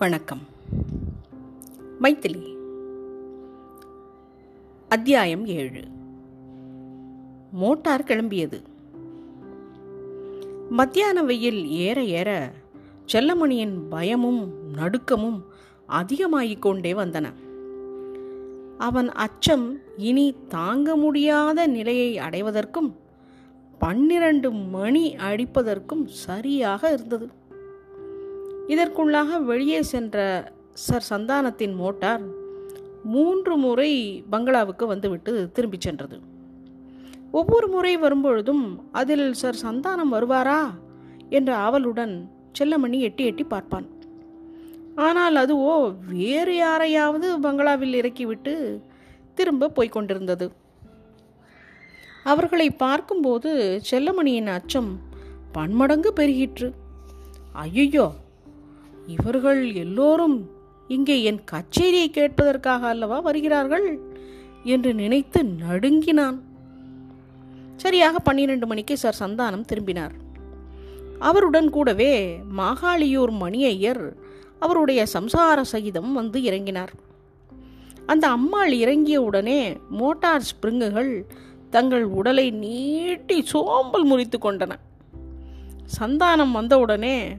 வணக்கம். 0.00 0.38
மைத்திலி. 2.02 2.56
அத்தியாயம் 4.88 5.46
ஏழு. 5.46 5.82
மோட்டார் 7.52 8.04
கிளம்பியது. 8.04 8.62
மத்தியான 10.70 11.22
வெயில் 11.22 11.68
ஏற 11.68 12.04
ஏற 12.04 12.52
செல்லமணியின் 13.12 13.78
பயமும் 13.90 14.52
நடுக்கமும் 14.74 15.42
அதிகமாகிக் 15.86 16.62
கொண்டே 16.62 16.92
வந்தன. 16.92 17.32
அவன் 18.78 19.12
அச்சம் 19.12 19.78
இனி 19.96 20.34
தாங்க 20.48 20.96
முடியாத 20.96 21.66
நிலையை 21.66 22.18
அடைவதற்கும் 22.18 22.92
பன்னிரண்டு 23.78 24.52
மணி 24.52 25.16
அடிப்பதற்கும் 25.16 26.06
சரியாக 26.06 26.92
இருந்தது. 26.92 27.38
இதற்குள்ளாக 28.72 29.38
வெளியே 29.38 29.82
சென்ற 29.82 30.16
சர் 30.72 31.06
சந்தானத்தின் 31.10 31.74
மோட்டார் 31.74 32.24
மூன்று 33.04 33.56
முறை 33.56 33.92
பங்களாவுக்கு 34.30 34.86
வந்துவிட்டு 34.86 35.32
திரும்பிச் 35.52 35.80
சென்றது. 35.80 36.16
ஒவ்வொரு 37.30 37.68
முறை 37.68 37.92
வரும்பொழுதும் 37.96 38.64
அதில் 38.92 39.32
சர் 39.32 39.60
சந்தானம் 39.62 40.12
வருவாரா? 40.12 40.60
என்ற 41.28 41.56
ஆவலுடன் 41.56 42.14
செல்லமணி 42.58 42.98
எட்டி 42.98 43.24
எட்டி 43.24 43.44
பார்ப்பான். 43.44 43.88
ஆனால் 44.96 45.36
அதுவோ 45.36 45.74
வேறு 46.08 46.56
யாரையாவது 46.56 47.40
பங்களாவில் 47.40 47.94
இறக்கிவிட்டு 47.94 48.54
திரும்ப 49.34 49.68
போய்க் 49.68 49.92
கொண்டிருந்தது. 49.92 50.52
அவர்களை 52.24 52.70
பார்க்கும்போது 52.70 53.52
செல்லமணியின் 53.90 54.50
அச்சம் 54.56 54.90
பன்மடங்கு 55.52 56.12
பெருகிற்று. 56.16 56.68
ஐயோ 57.52 58.06
இவர்கள் 59.06 59.74
எல்லோரும் 59.74 60.50
இங்கே 60.88 61.22
என் 61.22 61.40
கச்சேரியை 61.50 62.10
கேட்பதற்காக 62.10 62.80
அல்லவா 62.80 63.18
வருகிறார்கள்? 63.18 63.98
என்று 64.64 64.94
நினைத்து 64.94 65.44
நடுங்கினான். 65.44 66.42
சரியாக 67.76 68.18
பன்னிரண்டு 68.18 68.66
மணிக்கு 68.66 68.96
சார் 68.96 69.16
சந்தானம் 69.20 69.64
திரும்பினார். 69.64 70.12
அவருடன் 71.18 71.70
கூடவே 71.70 72.38
மாகாளியூர் 72.56 73.32
மணியையர் 73.40 74.12
அவருடைய 74.58 75.06
சம்சார 75.12 75.60
சகிதம் 75.60 76.12
வந்து 76.12 76.40
இறங்கினார். 76.40 76.88
அந்த 78.06 78.28
அம்மாள் 78.28 78.72
இறங்கிய 78.72 79.22
உடனே 79.22 79.76
மோட்டார் 79.88 80.42
ஸ்பிரிங்குகள் 80.42 81.24
தங்கள் 81.70 82.04
உடலை 82.04 82.50
நீட்டி 82.50 83.42
சோம்பல் 83.44 84.04
முறித்து 84.04 84.38
கொண்டன. 84.42 84.70
சந்தானம் 85.98 86.50
வந்தவுடனே 86.50 87.36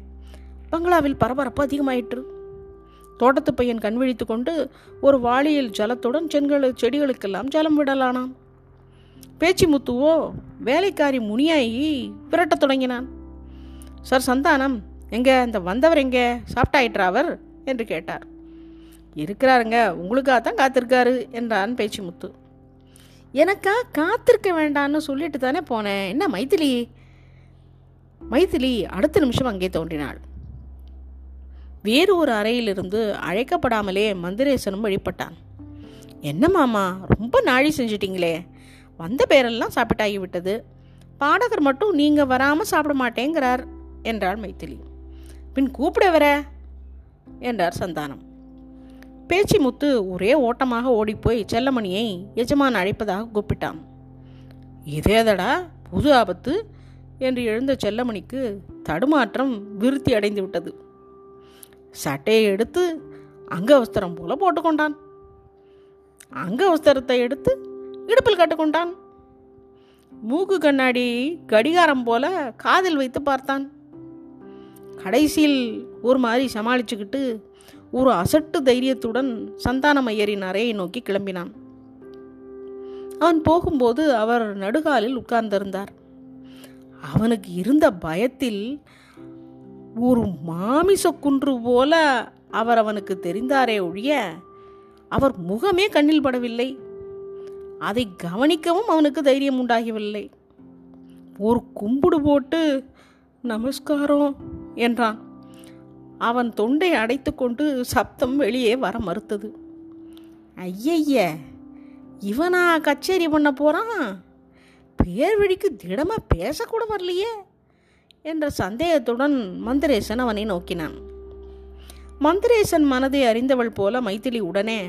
பங்களாவில் 0.72 1.16
பரபரப்பு 1.16 1.66
அதிகமாயிற்று. 1.66 2.22
தோட்டத்து 3.18 3.54
பையன் 3.54 3.80
கண் 3.80 3.96
விழித்து 3.96 4.26
கொண்டு 4.26 4.70
ஒரு 5.02 5.20
வாளியில் 5.20 5.70
ஜலத்துடன் 5.70 6.30
செண்கள் 6.30 6.72
செடிகளுக்கெல்லாம் 6.72 7.44
ஜலம் 7.44 7.78
விடலானான். 7.78 8.32
பேச்சு 9.38 9.66
முத்துவோ 9.68 10.32
வேலைக்காரி 10.60 11.20
முனியாயி 11.20 12.12
விரட்டத் 12.32 12.64
தொடங்கினான். 12.64 13.08
சார் 14.02 14.28
சந்தானம் 14.28 14.80
எங்க 15.10 15.44
இந்த 15.46 15.60
வந்தவர் 15.60 15.98
எங்க? 15.98 16.40
சாப்பிட்டாயிற்றா 16.54 17.00
அவர்? 17.00 17.40
என்று 17.66 17.86
கேட்டார். 17.86 18.26
இருக்கிறாருங்க 19.16 19.90
உங்களுக்காக 19.92 20.52
தான் 20.52 20.60
காத்திருக்காரு 20.62 21.32
என்றான் 21.32 21.76
பேச்சு 21.76 22.04
முத்து. 22.04 22.34
எனக்கா 23.34 23.76
காத்திருக்க 23.92 24.50
வேண்டான்னு 24.52 24.98
சொல்லிட்டு 24.98 25.40
தானே 25.40 25.60
போனேன். 25.70 26.08
என்ன 26.08 26.28
மைதிலி 26.28 26.90
மைதிலி 28.32 28.84
அடுத்த 28.84 29.20
நிமிஷம் 29.20 29.48
அங்கே 29.48 29.70
தோன்றினாள். 29.70 30.20
வேறு 31.82 32.18
ஒரு 32.18 32.32
அறையிலிருந்து 32.32 33.16
அழைக்கப்படாமலே 33.30 34.14
மந்திரேசனும் 34.14 34.84
வழிபட்டான். 34.84 35.34
என்ன 36.22 36.50
மாமா 36.50 37.00
ரொம்ப 37.08 37.42
நாழி 37.42 37.74
செஞ்சிட்டிங்களே. 37.78 38.46
வந்த 38.98 39.26
பேரெல்லாம் 39.30 39.76
சாப்பிட்டாகி 39.76 40.20
விட்டது. 40.20 40.66
பாடகர் 41.18 41.62
மட்டும் 41.62 41.94
நீங்கள் 41.94 42.26
வராமல் 42.26 42.66
சாப்பிட 42.66 43.10
மாட்டேங்கிறார் 43.10 43.66
என்றாள் 44.04 44.40
மைத்திலி. 44.40 44.80
பின் 45.54 45.72
கூப்பிட 45.72 46.10
வர? 46.10 46.44
என்றார் 47.40 47.76
சந்தானம். 47.80 48.30
பேச்சி 49.28 49.60
முத்து 49.60 50.10
ஒரே 50.10 50.34
ஓட்டமாக 50.34 50.90
ஓடிப்போய் 50.90 51.46
செல்லமணியை 51.54 52.26
எஜமான் 52.34 52.76
அழைப்பதாக 52.76 53.28
கூப்பிட்டான். 53.34 53.78
இதேதடா 54.86 55.50
புது 55.90 56.14
ஆபத்து 56.14 56.66
என்று 57.20 57.44
எழுந்த 57.44 57.76
செல்லமணிக்கு 57.84 58.58
தடுமாற்றம் 58.84 59.78
விருத்தி 59.78 60.14
அடைந்து 60.14 60.42
விட்டது. 60.42 60.91
சட்டையை 61.92 62.44
எடுத்து 62.44 63.02
அங்கவஸ்திரம் 63.50 64.16
போல 64.16 64.36
போட்டுக்கொண்டான். 64.36 64.96
அங்கவஸ்திரத்தை 66.34 67.18
எடுத்து 67.18 67.70
இடுப்பில் 68.08 68.38
கட்டுக்கொண்டான். 68.38 68.92
மூக்கு 70.12 70.58
கண்ணாடி 70.58 71.40
கடிகாரம் 71.48 72.04
போல 72.04 72.54
காதில் 72.58 72.96
வைத்து 72.96 73.22
பார்த்தான். 73.22 73.72
கடைசியில் 75.04 75.88
ஒரு 76.02 76.18
மாதிரி 76.18 76.50
சமாளிச்சுக்கிட்டு 76.54 77.42
ஒரு 77.92 78.12
அசட்டு 78.12 78.62
தைரியத்துடன் 78.64 79.54
சந்தானமையரின் 79.70 80.42
அறையை 80.42 80.74
நோக்கி 80.74 81.02
கிளம்பினான். 81.06 81.52
அவன் 83.20 83.42
போகும்போது 83.42 84.16
அவர் 84.16 84.58
நடுகாலில் 84.58 85.22
உட்கார்ந்திருந்தார். 85.22 85.88
அவனுக்கு 87.14 87.54
இருந்த 87.54 87.92
பயத்தில் 87.92 88.82
ஒரு 89.96 90.28
மாமிச 90.44 91.12
குன்று 91.12 91.60
போல 91.60 91.94
அவர் 92.52 92.78
அவனுக்கு 92.78 93.20
தெரிந்தாரே 93.22 93.82
ஒழிய 93.82 94.34
அவர் 95.10 95.34
முகமே 95.50 95.90
கண்ணில் 95.90 96.24
படவில்லை. 96.24 96.78
அதை 97.80 98.08
கவனிக்கவும் 98.24 98.88
அவனுக்கு 98.88 99.24
தைரியம் 99.24 99.60
உண்டாகவில்லை. 99.60 100.32
ஒரு 101.38 101.64
கும்பிடு 101.74 102.22
போட்டு 102.22 102.86
நமஸ்காரம் 103.42 104.36
என்றான். 104.76 105.30
அவன் 106.18 106.54
தொண்டை 106.54 106.94
அடைத்து 106.94 107.36
கொண்டு 107.36 107.86
சப்தம் 107.86 108.38
வெளியே 108.38 108.76
வர 108.76 109.00
மறுத்தது. 109.00 109.56
ஐயய்ய 110.56 111.30
இவனா 112.20 112.82
கச்சேரி 112.82 113.30
பண்ண 113.30 113.52
போறான்? 113.52 114.22
பேர் 114.96 115.38
வழிக்கு 115.38 115.76
திடமாக 115.76 116.24
பேசக்கூட 116.36 116.84
வரலையே. 116.90 117.50
என்ற 118.26 118.50
சந்தேகத்துடன் 118.50 119.36
மந்திரேசன் 119.68 120.18
அவனை 120.18 120.46
நோக்கினான். 120.46 120.96
மந்திரேசன் 122.20 122.84
மனதை 122.84 123.22
அறிந்தவள் 123.24 123.72
போல 123.72 124.02
மைத்திலி 124.02 124.40
உடனே 124.40 124.80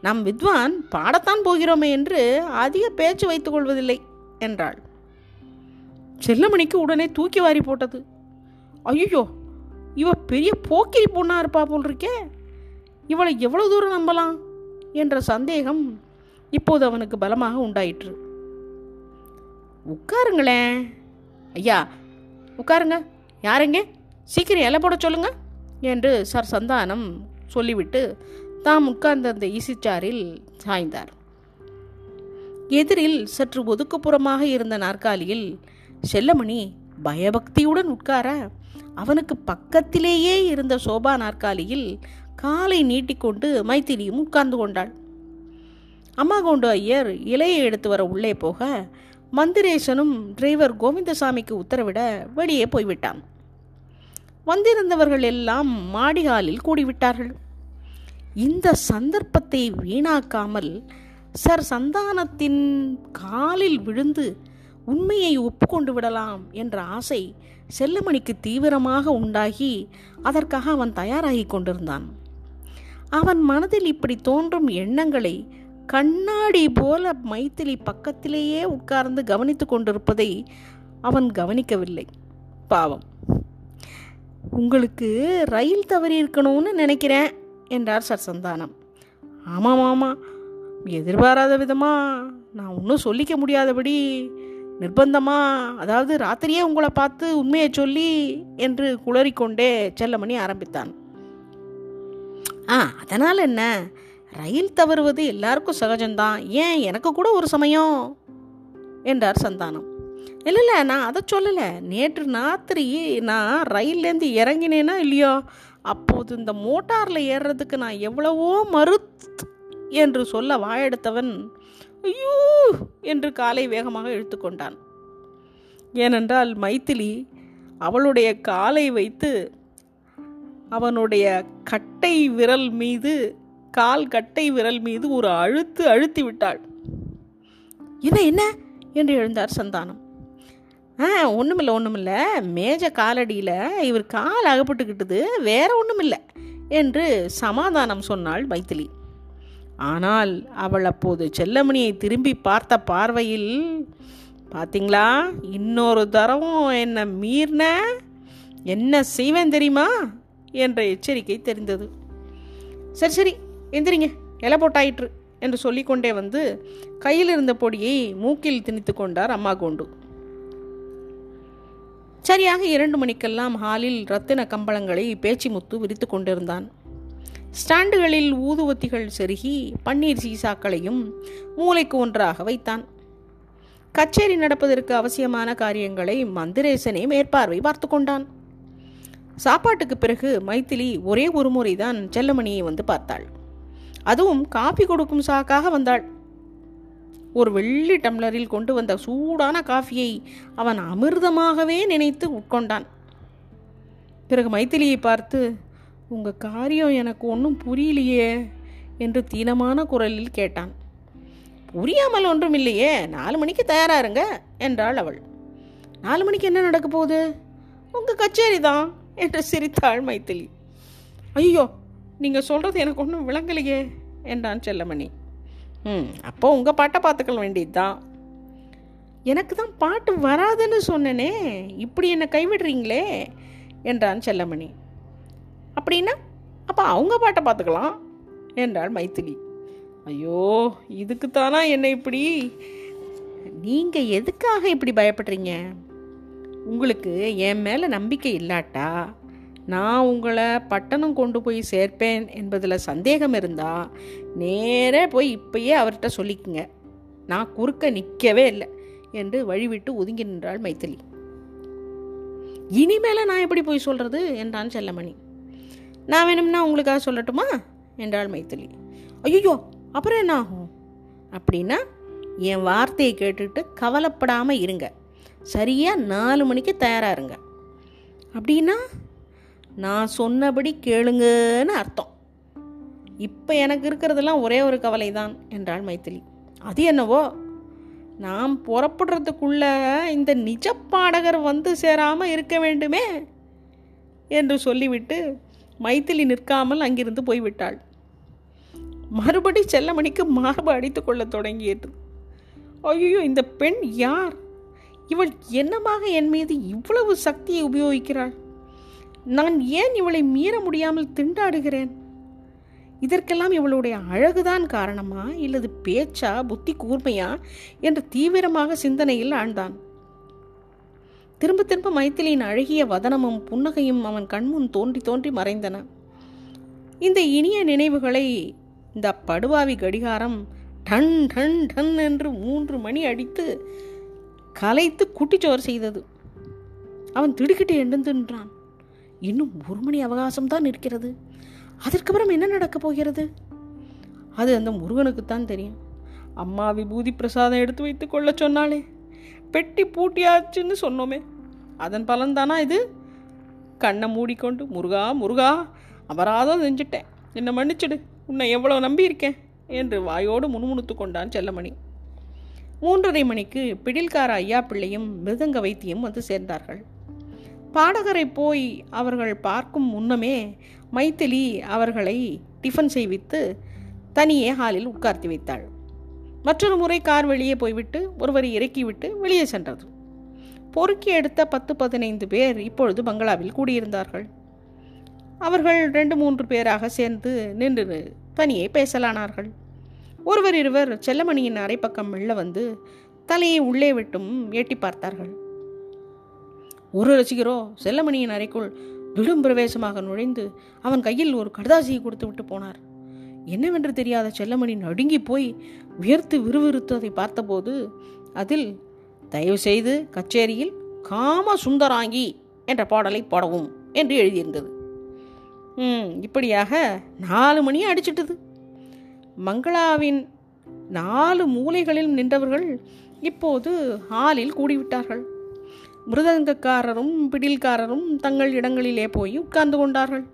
நம் 0.00 0.22
வித்வான் 0.22 0.74
பாடத்தான் 0.94 1.42
போகிறோமே 1.44 1.88
என்று 1.90 2.42
அதிக 2.42 2.88
பேச்சு 2.90 3.26
வைத்துக் 3.26 3.54
கொள்வதில்லை 3.54 4.00
என்றாள். 4.38 4.78
செல்லமணிக்கு 6.26 6.74
உடனே 6.74 7.06
தூக்கி 7.10 7.40
வாரி 7.40 7.60
போட்டது. 7.60 8.04
ஐயோ 8.82 9.22
இவ 9.94 10.12
பெரிய 10.32 10.52
போக்கிரி 10.68 11.08
பொண்ணா 11.12 11.36
இருப்பா 11.42 11.62
போல் 11.64 11.86
இருக்கே 11.88 12.14
இவளை 13.06 13.32
எவ்வளவு 13.38 13.70
தூரம் 13.70 13.94
நம்பலாம்? 13.96 14.34
என்ற 14.92 15.20
சந்தேகம் 15.20 15.82
இப்போது 16.50 16.84
அவனுக்கு 16.84 17.18
பலமாக 17.18 17.56
உண்டாயிற்று. 17.58 18.12
உட்காருங்களேன். 19.92 20.76
ஐயா 21.54 21.78
உட்காருங்க. 22.58 22.96
யாருங்க? 23.42 23.82
சீக்கிரம் 24.24 24.62
இலை 24.62 24.78
போட 24.78 24.96
சொல்லுங்க 24.98 25.32
என்று 25.80 26.26
சார் 26.26 26.48
சந்தானம் 26.50 27.06
சொல்லிவிட்டு 27.46 28.16
தாம் 28.62 28.88
உட்கார்ந்த 28.88 29.28
அந்த 29.28 29.46
ஈசிச்சாரில் 29.46 30.22
சாய்ந்தார். 30.66 31.12
எதிரில் 32.68 33.26
சற்று 33.26 33.60
ஒதுக்குப்புறமாக 33.74 34.40
இருந்த 34.40 34.76
நாற்காலியில் 34.76 35.58
செல்லமணி 36.12 36.72
பயபக்தியுடன் 37.02 37.86
உட்கார 37.86 38.48
அவனுக்கு 38.94 39.36
பக்கத்திலேயே 39.36 40.44
இருந்த 40.44 40.78
சோபா 40.84 41.16
நாற்காலியில் 41.16 41.98
காலை 42.36 42.82
நீட்டிக்கொண்டு 42.82 43.64
மைத்திரியும் 43.64 44.22
உட்கார்ந்து 44.24 44.56
கொண்டாள். 44.56 44.92
அம்மா 46.14 46.40
கொண்டு 46.40 46.68
ஐயர் 46.68 47.10
இலையை 47.12 47.56
எடுத்து 47.56 47.88
வர 47.88 48.04
உள்ளே 48.04 48.34
போக 48.34 48.88
மந்திரேசனும் 49.32 50.34
டிரைவர் 50.34 50.74
கோவிந்தசாமிக்கு 50.76 51.54
உத்தரவிட 51.62 52.00
வெளியே 52.34 52.66
போய்விட்டான். 52.66 53.22
வந்திருந்தவர்கள் 54.44 55.22
எல்லாம் 55.22 55.94
மாடிகாலில் 55.94 56.64
கூடிவிட்டார்கள். 56.64 57.32
இந்த 58.34 58.72
சந்தர்ப்பத்தை 58.72 59.72
வீணாக்காமல் 59.72 60.82
சர் 61.34 61.64
சந்தானத்தின் 61.70 62.60
காலில் 63.12 63.80
விழுந்து 63.80 64.36
உண்மையை 64.84 65.36
ஒப்புக்கொண்டு 65.38 65.92
விடலாம் 65.92 66.42
என்ற 66.52 66.82
ஆசை 66.82 67.34
செல்லமணிக்கு 67.78 68.32
தீவிரமாக 68.40 69.10
உண்டாகி 69.10 69.88
அதற்காக 70.22 70.70
அவன் 70.70 70.92
தயாராகி 70.92 71.44
கொண்டிருந்தான். 71.46 72.06
அவன் 73.10 73.40
மனதில் 73.40 73.84
இப்படி 73.84 74.16
தோன்றும் 74.16 74.68
எண்ணங்களை 74.68 75.48
கண்ணாடி 75.86 76.68
போல 76.68 77.14
மைத்திலி 77.30 77.74
பக்கத்திலேயே 77.84 78.64
உட்கார்ந்து 78.64 79.24
கவனித்து 79.24 79.66
கொண்டிருப்பதை 79.66 80.44
அவன் 81.00 81.30
கவனிக்கவில்லை. 81.30 82.06
பாவம். 82.68 83.04
உங்களுக்கு 84.50 85.08
ரயில் 85.48 85.86
தவறி 85.86 86.22
இருக்கணும்னு 86.24 86.72
நினைக்கிறேன் 86.72 87.30
என்றார் 87.68 88.08
சர் 88.08 88.26
சந்தானம். 88.26 88.74
ஆமாம் 89.46 89.80
ஆமாம் 89.80 90.18
எதிர்பாராத 90.84 91.56
விதமாக 91.56 92.30
நான் 92.52 92.74
ஒன்றும் 92.78 93.04
சொல்லிக்க 93.04 93.36
முடியாதபடி. 93.36 94.30
நிர்பந்தமா. 94.80 95.38
அதாவது 95.76 96.16
ராத்திரியே 96.16 96.60
உங்களை 96.60 96.88
பார்த்து 96.92 97.38
உண்மையை 97.38 97.68
சொல்லி 97.72 98.10
என்று 98.56 98.98
குளறிக்கொண்டே 99.06 99.70
செல்லமணி 100.00 100.38
ஆரம்பித்தான். 100.38 100.90
ஆ 102.68 102.78
அதனால் 103.00 103.38
என்ன? 103.38 103.62
ரயில் 104.32 104.72
தவறுவது 104.72 105.26
எல்லாருக்கும் 105.26 105.80
சகஜம்தான். 105.80 106.48
ஏன் 106.48 106.78
எனக்கு 106.80 107.12
கூட 107.12 107.32
ஒரு 107.32 107.48
சமயம்? 107.48 108.16
என்றார் 109.02 109.42
சந்தானம். 109.42 109.86
இல்லை 110.44 110.62
இல்லை 110.62 110.82
நான் 110.82 111.04
அதை 111.04 111.22
சொல்லலை. 111.32 111.80
நேற்று 111.80 112.24
ராத்திரி 112.32 112.84
நான் 113.20 113.62
ரயில்லேருந்து 113.62 114.28
இறங்கினேனா 114.34 114.96
இல்லையோ? 114.96 115.42
அப்போது 115.82 116.36
இந்த 116.36 116.52
மோட்டாரில் 116.52 117.26
ஏறுறதுக்கு 117.26 117.76
நான் 117.76 117.98
எவ்வளவோ 117.98 118.66
மறுத் 118.70 119.26
என்று 119.90 120.24
சொல்ல 120.24 120.56
வாயெடுத்தவன் 120.58 121.32
ஐயோ! 122.02 122.34
என்று 123.00 123.32
காலை 123.32 123.68
வேகமாக 123.68 124.08
இழுத்துக்கொண்டான் 124.08 124.76
ஏனென்றால் 125.94 126.54
மைத்திலி 126.54 127.26
அவளுடைய 127.78 128.40
காலை 128.40 128.90
வைத்து 128.90 129.52
அவனுடைய 130.68 131.44
கட்டை 131.64 132.28
விரல் 132.28 132.70
மீது 132.70 133.14
கால் 133.76 134.08
கட்டை 134.08 134.50
விரல் 134.50 134.80
மீது 134.80 135.06
ஒரு 135.10 135.28
அழுத்து 135.28 135.88
அழுத்தி 135.88 136.22
விட்டாள். 136.22 136.60
என்ன 138.00 138.20
என்ன? 138.20 138.42
என்று 138.92 139.14
எழுந்தார் 139.18 139.56
சந்தானம். 139.56 140.00
ஆ 140.98 141.08
ஒன்றுமில்ல 141.30 141.72
ஒன்றுமில்ல 141.78 142.12
மேஜ 142.52 142.90
காலடியில் 142.90 143.80
இவர் 143.82 144.06
கால் 144.06 144.46
அகப்பட்டுக்கிட்டது 144.46 145.18
வேற 145.42 145.68
ஒன்றுமில்லை 145.76 146.18
என்று 146.68 147.04
சமாதானம் 147.30 148.02
சொன்னாள் 148.02 148.46
மைத்திலி. 148.46 148.86
ஆனால் 149.76 150.32
அவள் 150.56 150.84
அப்போது 150.84 151.24
செல்லமணியை 151.38 151.96
திரும்பி 151.96 152.34
பார்த்த 152.34 152.80
பார்வையில் 152.80 153.50
பார்த்தீங்களா 154.52 155.08
இன்னொரு 155.52 156.04
தரவும் 156.08 156.68
என்னை 156.84 157.04
மீறின? 157.22 157.64
என்ன 158.64 159.02
செய்வேன் 159.16 159.50
தெரியுமா? 159.50 159.88
என்ற 160.64 160.80
எச்சரிக்கை 160.84 161.38
தெரிந்தது. 161.42 161.86
சரி 162.92 163.12
சரி 163.12 163.32
எந்திரிங்க 163.70 164.10
இலை 164.38 164.58
போட்டாயிற்று 164.58 165.08
என்று 165.40 165.56
சொல்லிக்கொண்டே 165.56 166.12
வந்து 166.12 166.66
கையில் 166.98 167.28
இருந்த 167.28 167.54
பொடியை 167.54 168.14
மூக்கில் 168.14 168.62
திணித்து 168.62 168.94
கொண்டார் 168.94 169.30
அம்மா 169.30 169.54
கோண்டு. 169.54 169.86
சரியாக 172.20 172.66
இரண்டு 172.66 172.98
மணிக்கெல்லாம் 172.98 173.56
ஹாலில் 173.56 174.04
ரத்தின 174.04 174.46
கம்பளங்களை 174.50 175.14
பேச்சு 175.20 175.50
முத்து 175.50 175.78
விரித்து 175.78 176.06
கொண்டிருந்தான். 176.06 176.70
ஸ்டாண்டுகளில் 177.50 178.32
ஊதுவத்திகள் 178.32 179.08
செருகி 179.18 179.72
பன்னீர் 179.84 180.22
சீசாக்களையும் 180.22 181.12
மூளைக்கு 181.56 181.98
ஒன்றாக 181.98 182.42
வைத்தான். 182.42 182.84
கச்சேரி 183.92 184.36
நடப்பதற்கு 184.36 184.94
அவசியமான 184.94 185.54
காரியங்களை 185.54 186.24
மந்திரேசனே 186.24 187.06
மேற்பார்வை 187.06 187.60
பார்த்து 187.60 187.88
கொண்டான். 187.88 188.26
சாப்பாட்டுக்கு 189.36 189.98
பிறகு 189.98 190.42
மைத்திலி 190.46 191.02
ஒரே 191.02 191.28
ஒரு 191.28 191.50
முறைதான் 191.50 192.08
செல்லமணியை 192.08 192.58
வந்து 192.58 192.84
பார்த்தாள். 192.84 193.35
அதுவும் 194.10 194.42
காபி 194.56 194.84
கொடுக்கும் 194.84 195.26
சாக்காக 195.28 195.70
வந்தாள். 195.76 196.04
ஒரு 197.40 197.50
வெள்ளி 197.56 197.96
டம்ளரில் 198.04 198.52
கொண்டு 198.52 198.72
வந்த 198.74 198.92
சூடான 199.04 199.56
காஃபியை 199.70 200.10
அவன் 200.60 200.78
அமிர்தமாகவே 200.92 201.78
நினைத்து 201.92 202.26
உட்கொண்டான். 202.38 202.86
பிறகு 204.30 204.48
மைத்திலியை 204.54 204.98
பார்த்து 205.00 205.40
உங்கள் 206.14 206.40
காரியம் 206.46 206.94
எனக்கு 207.02 207.24
ஒன்றும் 207.34 207.60
புரியலையே 207.64 208.28
என்று 209.04 209.20
தீனமான 209.32 209.84
குரலில் 209.92 210.36
கேட்டான். 210.38 210.72
புரியாமல் 211.72 212.28
ஒன்றும் 212.32 212.56
இல்லையே 212.58 212.92
நாலு 213.16 213.36
மணிக்கு 213.40 213.64
தயாராருங்க 213.72 214.22
என்றாள் 214.66 215.00
அவள். 215.02 215.18
நாலு 216.04 216.22
மணிக்கு 216.26 216.48
என்ன 216.50 216.60
நடக்க 216.60 216.88
போகுது? 216.88 217.20
உங்கள் 217.98 218.20
கச்சேரி 218.22 218.60
தான் 218.68 218.86
என்று 219.24 219.40
சிரித்தாள் 219.50 220.02
மைத்திலி. 220.08 220.46
ஐயோ 221.40 221.64
நீங்கள் 222.24 222.46
சொல்கிறது 222.48 222.76
எனக்கு 222.84 223.02
ஒன்றும் 223.04 223.28
விளங்கலையே 223.28 223.78
என்றான் 224.32 224.64
செல்லமணி. 224.66 225.06
ம் 225.90 226.06
அப்போ 226.30 226.46
உங்கள் 226.58 226.78
பாட்டை 226.80 227.00
பார்த்துக்க 227.04 227.34
வேண்டியது 227.42 227.74
தான் 227.80 227.96
எனக்கு 229.32 229.54
தான் 229.54 229.74
பாட்டு 229.82 230.10
வராதுன்னு 230.26 230.78
சொன்னனே 230.90 231.30
இப்படி 231.84 232.08
என்னை 232.14 232.26
கைவிடுறீங்களே 232.34 233.02
என்றான் 233.90 234.26
செல்லமணி. 234.26 234.68
அப்படின்னா 235.78 236.14
அப்போ 236.70 236.82
அவங்க 236.92 237.14
பாட்டை 237.24 237.40
பார்த்துக்கலாம் 237.44 237.96
என்றாள் 238.64 238.94
மைத்திலி. 238.96 239.34
ஐயோ 240.10 240.40
இதுக்கு 241.02 241.26
தானா 241.30 241.60
என்னை 241.74 241.90
இப்படி? 241.96 242.22
நீங்கள் 243.66 244.10
எதுக்காக 244.18 244.62
இப்படி 244.74 244.92
பயப்படுறீங்க? 244.98 245.52
உங்களுக்கு 246.72 247.12
என் 247.48 247.62
மேலே 247.66 247.86
நம்பிக்கை 247.96 248.32
இல்லாட்டா? 248.40 248.88
நான் 249.66 250.04
உங்களை 250.04 250.58
பட்டணம் 250.58 251.12
கொண்டு 251.12 251.42
போய் 251.42 251.62
சேர்ப்பேன் 251.70 252.34
என்பதில் 252.34 252.76
சந்தேகம் 252.76 253.32
இருந்தால் 253.32 253.90
நேரே 254.34 255.06
போய் 255.06 255.38
இப்பயே 255.38 255.74
அவர்கிட்ட 255.82 256.08
சொல்லிக்குங்க. 256.16 256.68
நான் 257.26 257.52
குறுக்க 257.52 257.90
நிற்கவே 257.90 258.46
இல்லை 258.46 258.68
என்று 259.12 259.54
வழிவிட்டு 259.54 259.94
ஒதுங்கி 259.94 260.24
நின்றாள் 260.24 260.60
மைத்திலி. 260.60 260.98
இனிமேல 262.70 263.24
நான் 263.24 263.38
எப்படி 263.38 263.62
போய் 263.62 263.78
சொல்கிறது 263.78 264.36
என்றான் 264.36 264.68
செல்லமணி. 264.68 265.14
நான் 266.06 266.26
வேணும்னா 266.26 266.64
உங்களுக்காக 266.64 267.12
சொல்லட்டுமா? 267.12 267.46
என்றாள் 267.96 268.28
மைத்திலி. 268.28 268.68
ஐயோ 269.22 269.62
அப்புறம் 269.92 270.18
என்ன 270.18 270.34
ஆகும்? 270.34 270.70
அப்படின்னா 271.30 271.78
என் 272.38 272.62
வார்த்தையை 272.62 273.14
கேட்டுட்டு 273.14 273.66
கவலைப்படாமல் 273.74 274.58
இருங்க. 274.58 274.92
சரியாக 275.42 276.00
நாலு 276.00 276.44
மணிக்கு 276.44 276.76
தயாராக 276.76 277.12
இருங்க. 277.12 277.36
அப்படின்னா 278.32 278.74
நான் 279.76 280.06
சொன்னபடி 280.06 280.78
கேளுங்கன்னு 280.86 281.74
அர்த்தம். 281.80 282.12
இப்போ 283.16 283.54
எனக்கு 283.54 283.90
இருக்கிறதெல்லாம் 283.90 284.40
ஒரே 284.40 284.62
ஒரு 284.62 284.80
கவலை 284.80 285.12
தான் 285.12 285.36
என்றாள் 285.48 285.82
மைத்திலி. 285.82 286.22
அது 286.58 286.82
என்னவோ? 286.82 287.34
நாம் 288.18 288.64
புறப்படுறதுக்குள்ள 288.66 289.62
இந்த 290.08 290.34
நிஜ 290.34 290.74
பாடகர் 290.74 291.38
வந்து 291.38 291.76
சேராமல் 291.76 292.30
இருக்க 292.30 292.58
வேண்டுமே? 292.58 293.04
என்று 294.28 294.58
சொல்லிவிட்டு 294.58 295.38
மைத்திலி 295.82 296.24
நிற்காமல் 296.24 296.80
அங்கிருந்து 296.80 297.22
போய்விட்டாள். 297.22 297.76
மறுபடி 299.10 299.62
செல்லமணிக்கு 299.72 300.24
மார்பு 300.28 300.72
அடித்து 300.72 301.04
கொள்ள 301.04 301.24
தொடங்கியது. 301.24 301.88
ஐயோ 302.82 303.18
இந்த 303.18 303.42
பெண் 303.42 303.80
யார்? 303.82 304.34
இவள் 305.08 305.32
என்னமாக 305.50 306.02
என் 306.10 306.28
மீது 306.28 306.66
இவ்வளவு 306.66 307.16
சக்தியை 307.16 307.64
உபயோகிக்கிறாள்? 307.64 308.34
நான் 309.26 309.60
ஏன் 309.60 309.94
இவளை 309.94 310.22
மீற 310.22 310.60
முடியாமல் 310.60 311.08
திண்டாடுகிறேன்? 311.20 311.90
இதற்கெல்லாம் 313.00 313.50
இவளுடைய 313.50 313.98
அழகுதான் 314.12 314.66
காரணமா? 314.66 315.30
இல்லது 315.30 315.70
பேச்சா? 315.84 316.42
புத்தி 316.42 316.76
கூர்மையா? 316.78 317.38
என்று 317.80 318.08
தீவிரமாக 318.08 318.76
சிந்தனையில் 318.76 319.30
ஆழ்ந்தான். 319.30 319.72
திரும்ப 321.38 321.62
திரும்ப 321.62 321.90
மைத்திலியின் 321.90 322.40
அழகிய 322.40 322.86
வதனமும் 322.86 323.42
புன்னகையும் 323.50 324.02
அவன் 324.02 324.26
கண்முன் 324.26 324.70
தோன்றி 324.70 325.00
தோன்றி 325.00 325.30
மறைந்தன. 325.30 325.84
இந்த 326.98 327.20
இனிய 327.20 327.64
நினைவுகளை 327.64 328.54
இந்த 328.94 329.18
படுவாவி 329.26 329.78
கடிகாரம் 329.78 330.46
டன் 330.84 331.26
டன் 331.26 331.66
டன் 331.74 331.98
என்று 331.98 332.30
மூன்று 332.30 332.78
மணி 332.78 333.04
அடித்து 333.04 333.66
கலைத்து 334.52 335.12
குட்டிச்சோறு 335.14 335.58
செய்தது. 335.58 336.04
அவன் 337.12 337.34
திடுக்கிட்டு 337.34 337.74
எழுந்து 337.74 338.12
நின்றான். 338.12 338.55
இன்னும் 339.20 339.62
ஒரு 339.68 339.80
மணி 339.80 340.06
அவகாசம்தான் 340.06 340.66
இருக்கிறது. 340.66 341.16
அதற்கப்புறம் 341.78 342.28
என்ன 342.28 342.46
நடக்கப் 342.46 342.82
போகிறது? 342.82 343.32
அது 344.36 344.56
அந்த 344.56 344.70
முருகனுக்குத்தான் 344.70 345.44
தெரியும். 345.44 345.76
அம்மா 346.34 346.70
விபூதி 346.70 347.12
பிரசாதம் 347.12 347.58
எடுத்து 347.58 347.82
வைத்து 347.82 348.08
கொள்ள 348.08 348.32
சொன்னாலே 348.36 348.84
பெட்டி 349.50 349.86
பூட்டியாச்சுன்னு 349.86 350.74
சொன்னோமே. 350.80 351.22
அதன் 351.76 352.04
பலன்தானா 352.04 352.58
இது? 352.58 352.90
கண்ணை 353.78 354.08
மூடிக்கொண்டு 354.08 354.66
முருகா 354.66 355.12
முருகா 355.12 355.70
அபராதம் 356.06 356.62
செஞ்சுட்டேன். 356.62 357.04
என்னை 357.32 357.56
மன்னிச்சிடு. 357.56 358.00
உன்னை 358.26 358.50
எவ்வளோ 358.50 358.80
நம்பியிருக்கேன்? 358.80 359.36
என்று 359.66 360.00
வாயோடு 360.00 360.48
முணுமுணுத்து 360.48 360.94
கொண்டான் 360.94 361.28
செல்லமணி. 361.28 361.70
மூன்றரை 362.82 363.24
மணிக்கு 363.24 363.76
பிடில்கார 363.84 364.26
ஐயா 364.26 364.60
பிள்ளையும் 364.60 365.26
மிருதங்க 365.26 365.60
வைத்தியம் 365.60 366.00
வந்து 366.00 366.22
சேர்ந்தார்கள். 366.28 366.82
பாடகரை 367.76 368.32
போய் 368.32 368.84
அவர்கள் 368.90 369.36
பார்க்கும் 369.36 369.84
முன்னமே 369.84 370.56
மைத்திலி 370.92 371.60
அவர்களை 371.60 372.40
டிஃபன் 372.62 372.94
செய்வித்து 372.94 373.56
தனியே 374.12 374.48
ஹாலில் 374.48 374.88
உட்கார்த்தி 374.88 375.26
வைத்தாள். 375.26 375.64
மற்றொரு 376.42 376.76
முறை 376.76 377.00
கார் 377.00 377.26
வெளியே 377.26 377.56
போய்விட்டு 377.56 378.12
ஒருவரை 378.18 378.52
இறக்கிவிட்டு 378.54 379.18
வெளியே 379.18 379.44
சென்றது. 379.44 379.84
பொறுக்கி 380.72 381.10
எடுத்த 381.10 381.44
பத்து 381.44 381.76
பதினைந்து 381.76 382.26
பேர் 382.26 382.58
இப்பொழுது 382.58 383.02
பங்களாவில் 383.02 383.56
கூடியிருந்தார்கள். 383.56 384.26
அவர்கள் 385.38 385.90
ரெண்டு 385.90 386.16
மூன்று 386.16 386.46
பேராக 386.46 386.88
சேர்ந்து 386.88 387.54
நின்று 387.54 388.16
தனியே 388.34 388.70
பேசலானார்கள். 388.72 389.50
ஒருவர் 390.24 390.54
இருவர் 390.54 390.98
செல்லமணியின் 390.98 391.60
அரைப்பக்கம் 391.64 392.08
மெல்ல 392.08 392.34
வந்து 392.34 392.78
தலையை 393.26 393.58
உள்ளே 393.58 393.92
விட்டும் 393.92 394.52
எட்டி 394.52 394.76
பார்த்தார்கள். 394.76 395.44
ஒரு 396.98 397.12
ரசிகரோ 397.20 397.56
செல்லமணியின் 397.84 398.34
அறைக்குள் 398.34 398.68
விடும் 399.16 399.42
பிரவேசமாக 399.44 400.00
நுழைந்து 400.00 400.44
அவன் 400.82 401.04
கையில் 401.06 401.32
ஒரு 401.34 401.50
கடுதாசியை 401.56 402.00
கொடுத்து 402.02 402.26
விட்டு 402.26 402.42
போனார். 402.42 402.78
என்னவென்று 403.54 403.92
தெரியாத 403.92 404.30
செல்லமணி 404.38 404.74
நடுங்கி 404.76 405.18
போய் 405.20 405.46
உயர்த்து 406.00 406.36
விறுவிறுத்ததை 406.46 407.10
பார்த்தபோது 407.20 407.74
அதில் 408.42 408.66
தயவு 409.34 409.58
செய்து 409.58 409.92
கச்சேரியில் 410.16 410.72
காம 411.02 411.54
சுந்தராங்கி 411.64 412.26
என்ற 412.70 412.82
பாடலை 412.84 413.20
பாடவும் 413.32 413.68
என்று 413.92 414.14
எழுதியிருந்தது. 414.22 414.68
ம் 415.84 416.10
இப்படியாக 416.26 416.80
நாலு 417.28 417.60
மணி 417.62 417.80
அடிச்சிட்டது. 417.86 418.34
மங்களாவின் 419.46 420.20
நாலு 420.98 421.44
மூலைகளில் 421.46 422.12
நின்றவர்கள் 422.18 422.68
இப்போது 423.20 423.70
ஹாலில் 424.08 424.56
கூடிவிட்டார்கள். 424.58 425.24
மிருதங்கக்காரரும் 426.10 427.28
பிடில்காரரும் 427.30 428.16
தங்கள் 428.16 428.52
இடங்களிலே 428.52 429.08
போய் 429.08 429.38
உட்கார்ந்து 429.38 429.76
கொண்டார்கள். 429.76 430.24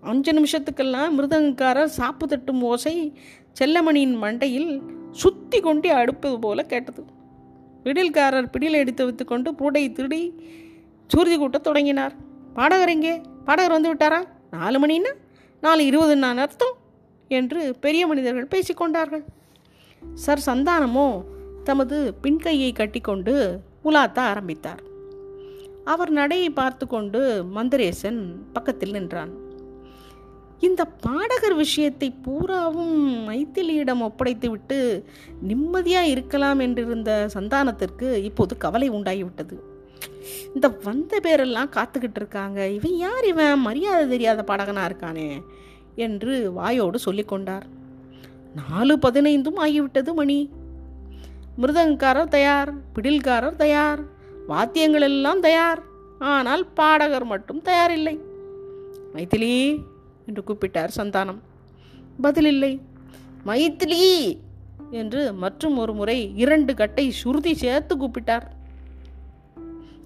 அஞ்சு 0.00 0.32
நிமிஷத்துக்கெல்லாம் 0.32 1.08
மிருதங்கக்காரர் 1.18 1.90
சாப்பு 1.96 2.26
தட்டும் 2.26 2.62
ஓசை 2.62 3.18
செல்லமணியின் 3.60 4.22
மண்டையில் 4.22 4.80
சுத்தி 5.10 5.60
கொண்டு 5.60 5.92
அடுப்பது 5.92 6.38
போல 6.38 6.62
கேட்டது. 6.62 7.04
பிடில்காரர் 7.84 8.50
பிடியில் 8.50 8.74
எடுத்து 8.74 9.04
வைத்துக்கொண்டு 9.04 9.52
பூடை 9.52 9.92
திருடி 9.92 10.34
சூர்தி 11.06 11.36
கூட்ட 11.36 11.58
தொடங்கினார். 11.58 12.12
பாடகர் 12.54 12.88
எங்கே? 12.88 13.20
பாடகர் 13.44 13.80
வந்து 13.80 13.94
விட்டாரா? 13.94 14.24
நாலு 14.50 14.86
மணின்னா? 14.86 15.12
நாலு 15.60 15.86
இருபது 15.86 16.16
நான் 16.16 16.38
அர்த்தம்? 16.38 16.74
என்று 17.28 17.76
பெரிய 17.80 18.06
மனிதர்கள் 18.06 18.48
பேசிக்கொண்டார்கள் 18.48 19.22
சர் 20.14 20.42
சந்தானமோ? 20.46 21.22
தமது 21.64 22.14
பின்கையை 22.22 22.74
கட்டிக்கொண்டு 22.74 23.60
உலாத்த 23.86 24.18
ஆரம்பித்தார். 24.18 24.82
அவர் 25.84 26.10
நடையை 26.10 26.50
பார்த்து 26.50 26.86
கொண்டு 26.86 27.44
மந்தரேசன் 27.44 28.20
பக்கத்தில் 28.52 28.90
நின்றான். 28.90 29.44
இந்த 30.60 30.84
பாடகர் 30.84 31.54
விஷயத்தை 31.54 32.10
பூராவும் 32.10 33.28
மைத்திலியிடம் 33.28 34.02
ஒப்படைத்துவிட்டு 34.02 35.04
நிம்மதியாக 35.42 36.06
இருக்கலாம் 36.06 36.60
என்றிருந்த 36.60 37.10
சந்தானத்திற்கு 37.34 38.16
இப்போது 38.24 38.56
கவலை 38.56 38.90
உண்டாகிவிட்டது. 38.90 39.56
இந்த 40.54 40.68
வந்த 40.68 41.20
பேரெல்லாம் 41.22 41.74
காத்துக்கிட்டு 41.76 42.14
இருக்காங்க. 42.14 42.68
இவன் 42.68 42.96
யார் 42.96 43.24
இவன்? 43.24 43.58
மரியாதை 43.58 44.08
தெரியாத 44.08 44.42
பாடகனாக 44.42 44.88
இருக்கானே 44.90 45.28
என்று 45.94 46.52
வாயோடு 46.56 46.98
சொல்லிக்கொண்டார். 47.04 47.66
நாலு 48.54 48.96
பதினைந்தும் 48.96 49.60
ஆகிவிட்டது 49.60 50.14
மணி. 50.14 50.50
மிருதங்காரர் 51.60 52.32
தயார் 52.34 52.70
பிடில்காரர் 52.94 53.60
தயார் 53.62 54.00
வாத்தியங்கள் 54.48 55.00
எல்லாம் 55.00 55.40
தயார். 55.40 55.80
ஆனால் 56.18 56.64
பாடகர் 56.78 57.24
மட்டும் 57.24 57.62
தயாரில்லை. 57.62 58.14
மைத்திலி 59.14 59.54
என்று 60.26 60.42
கூப்பிட்டார் 60.48 60.96
சந்தானம். 60.96 61.40
பதிலில்லை. 62.22 62.72
மைத்திலி 63.46 64.02
என்று 64.90 65.22
மற்றும் 65.32 65.78
ஒரு 65.78 65.94
முறை 65.94 66.18
இரண்டு 66.36 66.74
கட்டை 66.74 67.06
சுருதி 67.22 67.54
சேர்த்து 67.54 67.96
கூப்பிட்டார். 67.96 68.46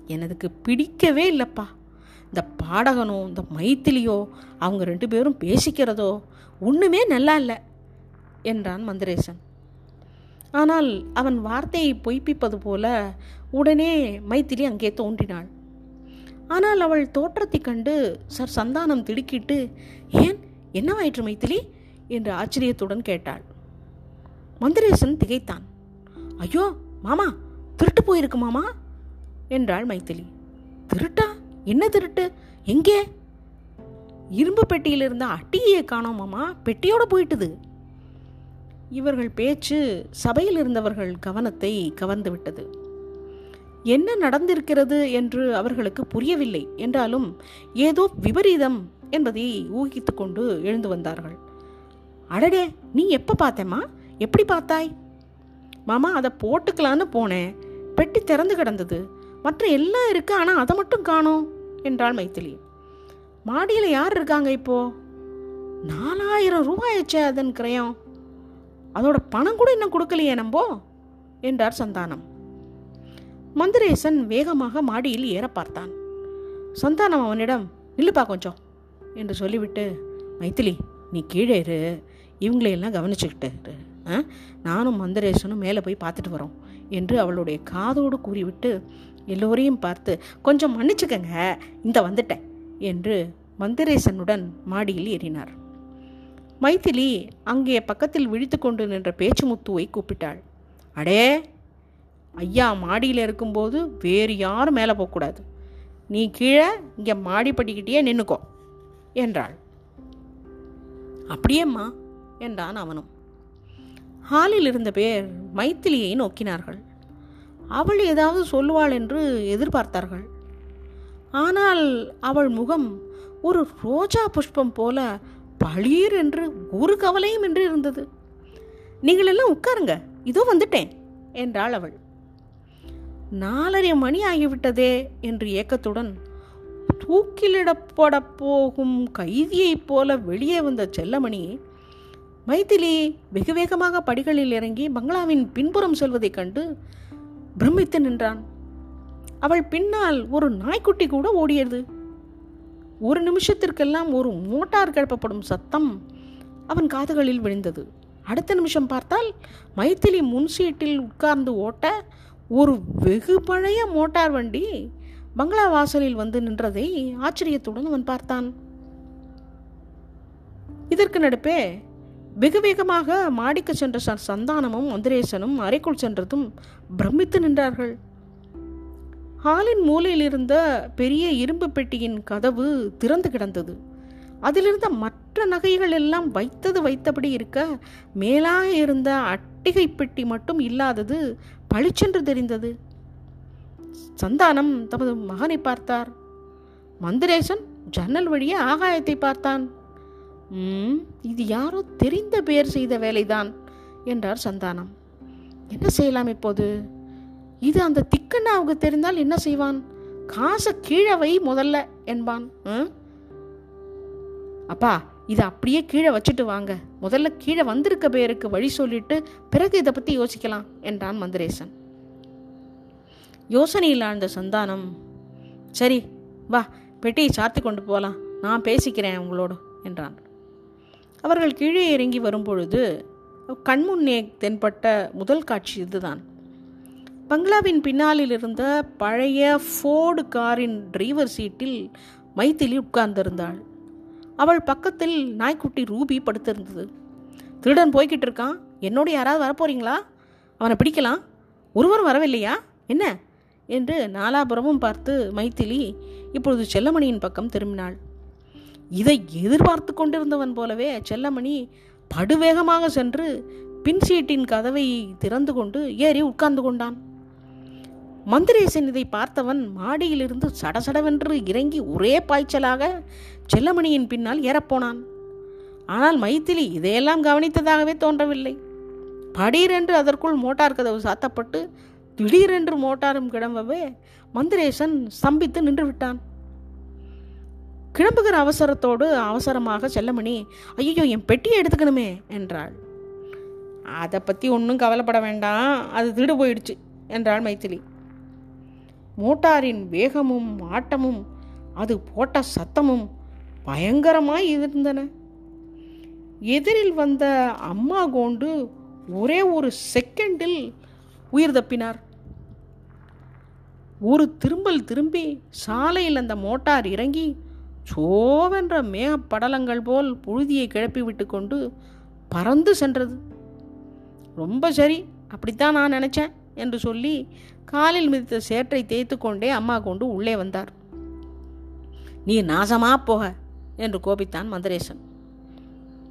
எனதுக்கு 0.07 0.51
பிடிக்கவே 0.63 1.27
இல்லைப்பா. 1.35 1.67
இந்த 2.29 2.43
பாடகனோ 2.63 3.19
இந்த 3.29 3.45
மைத்திலியோ 3.59 4.19
அவங்க 4.59 4.85
ரெண்டு 4.85 5.09
பேரும் 5.09 5.41
பேசிக்கிறதோ 5.45 6.11
ஒன்றுமே 6.61 7.05
நல்லா 7.07 7.37
இல்லை 7.37 7.57
என்றான் 8.43 8.89
மந்திரேசன். 8.89 9.41
ஆனால் 10.53 11.13
அவன் 11.13 11.41
வார்த்தையை 11.41 12.01
பொய்ப்பிப்பது 12.05 12.57
போல 12.57 13.15
உடனே 13.51 14.19
மைத்திலி 14.19 14.65
அங்கே 14.65 14.95
தோன்றினாள். 14.95 15.49
ஆனால் 16.49 16.81
அவள் 16.81 17.11
தோற்றத்தை 17.11 17.61
கண்டு 17.61 18.19
சர் 18.27 18.55
சந்தானம் 18.57 19.03
திடுக்கிட்டு 19.03 19.71
ஏன்? 20.11 20.39
என்னவாயிற்று 20.73 21.23
மைத்திலி? 21.27 21.59
என்று 22.09 22.33
ஆச்சரியத்துடன் 22.33 23.03
கேட்டாள். 23.03 23.43
மந்திரேசன் 24.59 25.17
திகைத்தான். 25.17 25.65
ஐயோ 26.39 26.75
மாமா 27.03 27.35
திருட்டு 27.77 28.03
போயிருக்கு 28.03 28.35
மாமா 28.35 28.65
என்றாள் 29.49 29.87
மைத்திலி. 29.87 30.25
திருட்டா? 30.95 31.27
என்ன 31.65 31.89
திருட்டு? 31.89 32.33
எங்கே? 32.65 32.99
இரும்பு 34.31 34.67
பெட்டியில் 34.67 35.03
இருந்த 35.03 35.27
அட்டியை 35.27 35.85
காணோம் 35.85 36.15
மாமா. 36.15 36.55
பெட்டியோட 36.65 37.05
போயிட்டுது. 37.11 37.49
இவர்கள் 38.91 39.31
பேச்சு 39.31 40.07
சபையில் 40.11 40.57
இருந்தவர்கள் 40.57 41.13
கவனத்தை 41.21 41.93
கவர்ந்துவிட்டது 42.01 42.65
என்ன 43.85 44.17
நடந்திருக்கிறது 44.17 45.13
என்று 45.13 45.57
அவர்களுக்கு 45.57 46.07
புரியவில்லை. 46.07 46.69
என்றாலும் 46.77 47.37
ஏதோ 47.75 48.11
விபரீதம் 48.21 48.91
என்பதை 49.11 49.69
ஊகித்து 49.75 50.15
கொண்டு 50.15 50.43
எழுந்து 50.63 50.89
வந்தார்கள். 50.89 51.37
அடடே 52.29 52.65
நீ 52.93 53.09
எப்போ 53.09 53.35
பார்த்தேம்மா? 53.43 53.81
எப்படி 54.19 54.45
பார்த்தாய்? 54.45 54.91
மாமா 55.85 56.13
அதை 56.13 56.31
போட்டுக்கலான்னு 56.43 57.07
போனேன். 57.13 57.51
பெட்டி 57.95 58.21
திறந்து 58.21 58.57
கிடந்தது. 58.57 58.99
மற்ற 59.43 59.67
எல்லாம் 59.67 60.09
இருக்கு 60.11 60.35
ஆனால் 60.35 60.57
அதை 60.57 60.77
மட்டும் 60.77 61.03
காணோம் 61.03 61.47
என்றாள் 61.83 62.15
மைத்திலி. 62.15 62.59
மாடியில் 63.45 63.89
யார் 63.91 64.13
இருக்காங்க 64.13 64.51
இப்போ? 64.51 64.93
நாலாயிரம் 65.83 66.67
ரூபாயாச்சே 66.67 67.23
அதன் 67.23 67.53
கிரயம். 67.53 67.93
அதோட 68.99 69.17
பணம் 69.35 69.59
கூட 69.61 69.71
இன்னும் 69.77 69.95
கொடுக்கலையே 69.95 70.35
நம்போ 70.41 70.63
என்றார் 71.49 71.81
சந்தானம். 71.81 72.23
மந்திரேசன் 73.61 74.19
வேகமாக 74.33 74.83
மாடியில் 74.89 75.27
ஏற 75.37 75.47
பார்த்தான். 75.49 75.91
சந்தானம் 76.83 77.25
அவனிடம் 77.27 77.65
நில்லுப்பா 77.97 78.23
கொஞ்சம் 78.33 78.59
என்று 79.15 79.35
சொல்லிவிட்டு 79.35 79.85
மைத்திலி 80.41 80.75
நீ 81.13 81.21
கீழே 81.33 81.57
இரு. 81.63 81.79
இவங்களையெல்லாம் 82.41 82.97
கவனிச்சுக்கிட்டு 82.97 83.73
நானும் 84.67 85.01
மந்திரேசனும் 85.03 85.63
மேலே 85.65 85.81
போய் 85.87 86.03
பார்த்துட்டு 86.05 86.31
வரோம் 86.37 86.55
என்று 86.99 87.17
அவளுடைய 87.25 87.57
காதோடு 87.73 88.17
கூறிவிட்டு 88.21 88.71
எல்லோரையும் 89.35 89.83
பார்த்து 89.85 90.13
கொஞ்சம் 90.47 90.75
மன்னிச்சுக்கங்க 90.77 91.33
இந்த 91.87 91.99
வந்துட்டேன் 92.07 92.45
என்று 92.91 93.17
மந்திரேசனுடன் 93.63 94.45
மாடியில் 94.73 95.11
ஏறினார். 95.15 95.53
மைத்திலி 96.65 97.09
அங்கே 97.51 97.77
பக்கத்தில் 97.91 98.31
விழித்து 98.33 98.57
கொண்டு 98.59 98.83
நின்ற 98.87 99.11
பேச்சு 99.21 99.45
முத்துவை 99.51 99.85
கூப்பிட்டாள். 99.91 100.41
அடே 100.97 101.23
ஐயா 102.35 102.67
மாடியில் 102.83 103.23
இருக்கும்போது 103.27 103.79
வேறு 104.03 104.35
யாரும் 104.37 104.79
மேலே 104.79 104.93
போகக்கூடாது. 104.93 105.41
நீ 106.15 106.23
கீழே 106.31 106.69
இங்கே 106.99 107.15
மாடி 107.29 107.51
படிக்கிட்டே 107.53 108.03
நின்றுக்கோ 108.09 108.39
என்றாள். 109.23 109.55
அப்படியேம்மா 111.35 111.87
என்றான் 112.47 112.79
அவனும். 112.83 113.09
ஹாலில் 114.31 114.69
இருந்த 114.71 114.91
பேர் 114.99 115.25
மைத்திலியை 115.59 116.13
நோக்கினார்கள். 116.23 116.79
அவள் 117.79 118.01
ஏதாவது 118.13 118.41
சொல்லுவாள் 118.53 118.95
என்று 118.99 119.21
எதிர்பார்த்தார்கள். 119.55 120.25
ஆனால் 121.43 121.85
அவள் 122.29 122.51
முகம் 122.61 122.89
ஒரு 123.49 123.61
ரோஜா 123.83 124.23
புஷ்பம் 124.29 124.73
போல 124.79 124.99
பளீர் 125.65 126.13
என்று 126.13 126.45
ஒரு 126.71 126.97
கவலையும் 126.97 127.43
என்று 127.43 127.63
இருந்தது. 127.65 128.09
நீங்கள் 129.01 129.27
எல்லாம் 129.27 129.53
உட்காருங்க 129.55 129.95
இதோ 130.25 130.43
வந்துட்டேன் 130.51 130.91
என்றாள் 131.33 131.73
அவள். 131.73 131.95
நாலரை 133.41 133.95
மணி 133.95 134.21
ஆகிவிட்டதே 134.25 134.93
என்று 135.21 135.47
ஏக்கத்துடன் 135.51 136.11
தூக்கிலிடப்பட 137.03 138.15
போகும் 138.37 138.97
கைதியைப் 139.19 139.87
போல 139.87 140.17
வெளியே 140.17 140.61
வந்த 140.61 140.89
செல்லமணி 140.99 141.43
மைதிலி 142.47 142.95
வெகு 143.33 143.53
வேகமாக 143.55 144.01
படிகளில் 144.01 144.53
இறங்கி 144.53 144.85
பங்களாவின் 144.89 145.45
பின்புறம் 145.53 145.95
செல்வதைக் 145.95 146.35
கண்டு 146.35 146.63
பிரமித்து 147.59 148.01
நின்றான். 148.01 148.41
அவள் 149.41 149.65
பின்னால் 149.65 150.19
ஒரு 150.29 150.51
நாய்க்குட்டி 150.51 151.07
கூட 151.07 151.29
ஓடியது. 151.43 151.81
ஒரு 153.09 153.21
நிமிஷத்திற்கெல்லாம் 153.29 154.09
ஒரு 154.19 154.31
மோட்டார் 154.51 154.95
கிளப்பப்படும் 154.97 155.45
சத்தம் 155.51 155.91
அவன் 156.67 156.89
காதுகளில் 156.95 157.43
விழுந்தது. 157.45 157.83
அடுத்த 158.25 158.55
நிமிஷம் 158.55 158.87
பார்த்தால் 158.87 159.29
மைத்திலி 159.77 160.21
முன்சீட்டில் 160.33 160.99
உட்கார்ந்து 160.99 161.53
ஓட்ட 161.67 161.87
ஒரு 162.49 162.75
வெகு 163.05 163.37
பழைய 163.41 163.81
மோட்டார் 163.87 164.31
வண்டி 164.31 164.65
பங்களா 165.37 165.65
வாசலில் 165.69 166.21
வந்து 166.23 166.39
நின்றதை 166.41 166.87
ஆச்சரியத்துடன் 167.27 167.89
அவன் 167.91 168.09
பார்த்தான். 168.11 168.49
இதற்கு 170.89 171.19
நடுப்பே 171.19 171.59
வெகு 172.43 172.61
வேகமாக 172.61 173.19
மாடிக்கு 173.31 173.75
சென்ற 173.75 173.99
சந்தானமும் 174.29 174.89
மந்திரேசனும் 174.93 175.57
அறைக்குள் 175.67 176.03
சென்றதும் 176.05 176.47
பிரமித்து 176.97 177.39
நின்றார்கள். 177.41 177.93
ஹாலின் 179.45 179.83
மூலையில் 179.89 180.25
இருந்த 180.27 180.55
பெரிய 180.99 181.27
இரும்பு 181.43 181.67
பெட்டியின் 181.77 182.19
கதவு 182.31 182.67
திறந்து 183.03 183.29
கிடந்தது. 183.35 183.75
அதிலிருந்த 184.47 184.89
மற்ற 185.03 185.45
நகைகள் 185.53 185.95
எல்லாம் 185.99 186.29
வைத்தது 186.37 186.79
வைத்தபடி 186.87 187.29
இருக்க 187.37 187.65
மேலாக 188.23 188.67
இருந்த 188.83 189.11
அட்டிகை 189.33 189.87
பெட்டி 190.01 190.23
மட்டும் 190.33 190.61
இல்லாதது 190.69 191.19
பளிச்சென்று 191.73 192.23
தெரிந்தது. 192.29 192.71
சந்தானம் 194.23 194.73
தமது 194.93 195.13
மகனை 195.31 195.59
பார்த்தார். 195.69 196.11
மந்திரேசன் 197.01 197.65
ஜன்னல் 197.97 198.31
வழியே 198.35 198.57
ஆகாயத்தை 198.71 199.17
பார்த்தான். 199.27 199.65
இது 201.33 201.43
யாரோ 201.57 201.81
தெரிந்த 202.05 202.37
பெயர் 202.49 202.75
செய்த 202.77 202.95
வேலைதான் 203.07 203.51
என்றார் 204.13 204.45
சந்தானம். 204.47 204.91
என்ன 205.75 205.87
செய்யலாம் 205.99 206.33
இப்போது? 206.37 206.67
இது 207.61 207.83
அந்த 207.83 208.07
திக்கண்ணாவுக்கு 208.09 208.77
தெரிந்தால் 208.77 209.17
என்ன 209.17 209.37
செய்வான்? 209.37 209.85
காசை 210.27 210.73
கீழே 210.81 211.15
வை 211.15 211.41
முதல்ல 211.41 211.85
என்பான். 212.05 212.51
"ம்? 212.65 212.91
அப்பா 214.67 215.03
இதை 215.27 215.45
அப்படியே 215.45 215.85
கீழே 215.85 216.09
வச்சுட்டு 216.09 216.43
வாங்க. 216.43 216.77
முதல்ல 217.03 217.27
கீழே 217.39 217.63
வந்திருக்க 217.63 218.09
பேருக்கு 218.09 218.51
வழி 218.51 218.69
சொல்லிட்டு 218.69 219.23
பிறகு 219.51 219.79
இதை 219.79 219.93
பற்றி 219.93 220.19
யோசிக்கலாம் 220.19 220.65
என்றான் 220.81 221.23
மந்திரேசன். 221.23 221.71
யோசனையில் 223.51 224.05
ஆழ்ந்த 224.05 224.29
சந்தானம். 224.35 224.97
சரி 225.71 226.05
வா 226.49 226.69
பெட்டியை 227.01 227.31
சாத்தி 227.37 227.63
கொண்டு 227.63 227.83
போகலாம் 227.83 228.17
நான் 228.41 228.63
பேசிக்கிறேன் 228.63 229.17
உங்களோடு 229.17 229.55
என்றான். 229.83 230.15
அவர்கள் 231.21 231.53
கீழே 231.53 231.93
இறங்கி 231.93 232.19
வரும்பொழுது 232.19 233.07
கண்முன்னே 233.65 234.33
தென்பட்ட 234.41 235.13
முதல் 235.13 235.45
காட்சி 235.45 235.81
இதுதான். 235.81 236.21
பங்களாவின் 237.31 237.81
பின்னாலில் 237.81 238.31
இருந்த 238.31 238.85
பழைய 238.97 239.61
ஃபோர்டு 239.67 240.29
காரின் 240.29 240.91
டிரைவர் 240.91 241.29
சீட்டில் 241.29 241.91
மைத்திலி 242.37 242.79
உட்கார்ந்திருந்தாள். 242.79 243.63
அவள் 244.37 244.63
பக்கத்தில் 244.63 245.35
நாய்க்குட்டி 245.35 245.83
ரூபி 245.83 246.19
படுத்திருந்தது. 246.19 246.89
திருடன் 247.61 247.91
போய்கிட்டு 247.91 248.27
இருக்கான். 248.27 248.55
என்னோட 248.81 249.11
யாராவது 249.11 249.43
வரப்போறீங்களா? 249.45 249.93
அவனை 250.59 250.77
பிடிக்கலாம். 250.85 251.21
ஒருவரும் 251.73 252.07
வரவில்லையா? 252.07 252.53
என்ன? 252.87 253.19
என்று 253.67 254.11
நாலாபுரமும் 254.13 254.79
பார்த்து 254.79 255.33
மைத்திலி 255.37 255.95
இப்பொழுது 256.33 256.67
செல்லமணியின் 256.73 257.21
பக்கம் 257.21 257.49
திரும்பினாள். 257.49 257.97
இதை 258.91 259.25
எதிர்பார்த்து 259.43 259.95
கொண்டிருந்தவன் 259.95 260.55
போலவே 260.55 261.01
செல்லமணி 261.11 261.69
படுவேகமாக 262.17 262.87
சென்று 262.87 263.51
பின் 263.83 264.01
சீட்டின் 264.01 264.45
கதவை 264.45 265.15
திறந்து 265.19 265.55
கொண்டு 265.55 265.97
ஏறி 265.97 266.21
உட்கார்ந்து 266.21 266.63
கொண்டான். 266.63 267.09
மந்திரேசன் 268.33 268.89
இதை 268.91 269.05
பார்த்தவன் 269.15 269.61
மாடியிலிருந்து 269.79 270.49
சடசடவென்று 270.61 271.37
இறங்கி 271.51 271.79
ஒரே 271.95 272.15
பாய்ச்சலாக 272.29 272.83
செல்லமணியின் 273.53 274.09
பின்னால் 274.13 274.41
ஏறப்போனான். 274.49 275.01
ஆனால் 275.87 276.19
மைத்திலி 276.25 276.65
இதையெல்லாம் 276.79 277.23
கவனித்ததாகவே 277.29 277.95
தோன்றவில்லை. 278.05 278.55
படீரென்று 279.39 279.95
அதற்குள் 280.01 280.37
மோட்டார் 280.45 280.77
கதவு 280.79 280.99
சாத்தப்பட்டு 281.07 281.61
திடீரென்று 282.19 282.77
மோட்டாரும் 282.85 283.31
கிளம்பவே 283.35 283.83
மந்திரேசன் 284.35 284.97
ஸ்தம்பித்து 285.19 285.61
நின்று 285.67 285.85
விட்டான் 285.87 286.19
கிளம்புகிற 287.97 288.37
அவசரத்தோடு 288.45 289.07
அவசரமாக 289.31 289.89
செல்லமணி 289.95 290.35
ஐயோ 290.77 291.05
என் 291.15 291.25
பெட்டியை 291.31 291.57
எடுத்துக்கணுமே 291.61 292.09
என்றாள். 292.39 292.75
அதை 294.03 294.21
பற்றி 294.21 294.49
ஒன்றும் 294.57 294.83
கவலைப்பட 294.83 295.21
வேண்டாம். 295.21 295.71
அது 295.97 296.09
திருடு 296.17 296.35
போயிடுச்சு 296.41 296.77
என்றாள் 297.17 297.45
மைத்திலி. 297.47 297.79
மோட்டாரின் 299.17 299.89
வேகமும் 299.89 300.73
ஆட்டமும் 300.73 301.23
அது 301.75 302.01
போட்ட 302.01 302.43
சத்தமும் 302.57 303.09
பயங்கரமாய் 303.67 304.49
இருந்தன. 304.57 305.07
எதிரில் 306.41 306.93
வந்த 306.93 307.25
அம்மா 307.53 308.09
கோண்டு 308.09 308.69
ஒரே 309.11 309.43
ஒரு 309.43 309.71
செகண்டில் 309.95 310.73
உயிர் 311.31 311.51
தப்பினார். 311.51 311.99
ஒரு 314.01 314.37
திரும்பல் 314.37 314.85
திரும்பி 314.85 315.43
சாலையில் 315.51 316.17
அந்த 316.17 316.37
மோட்டார் 316.37 316.87
இறங்கி 316.87 317.37
சோவென்ற 317.97 318.83
மேகப்படலங்கள் 318.95 319.81
போல் 319.81 320.17
புழுதியை 320.27 320.67
கிளப்பி 320.67 321.03
விட்டு 321.03 321.27
கொண்டு 321.27 321.73
பறந்து 322.29 322.75
சென்றது. 322.75 323.19
ரொம்ப 324.35 324.73
சரி 324.73 325.05
அப்படித்தான் 325.29 325.73
நான் 325.73 325.93
நினச்சேன். 325.93 326.33
என்று 326.55 326.79
சொல்லி 326.79 327.27
காலில் 327.65 328.13
மிதித்த 328.13 328.37
சேற்றை 328.37 328.87
தேய்த்து 328.87 329.19
கொண்டே 329.19 329.49
அம்மா 329.49 329.79
கொண்டு 329.79 330.13
உள்ளே 330.13 330.37
வந்தார். 330.37 330.73
நீ 332.25 332.43
நாசமா 332.43 332.97
போக 333.05 333.33
என்று 333.77 334.01
கோபித்தான் 334.07 334.49
மந்தரேசன். 334.49 335.09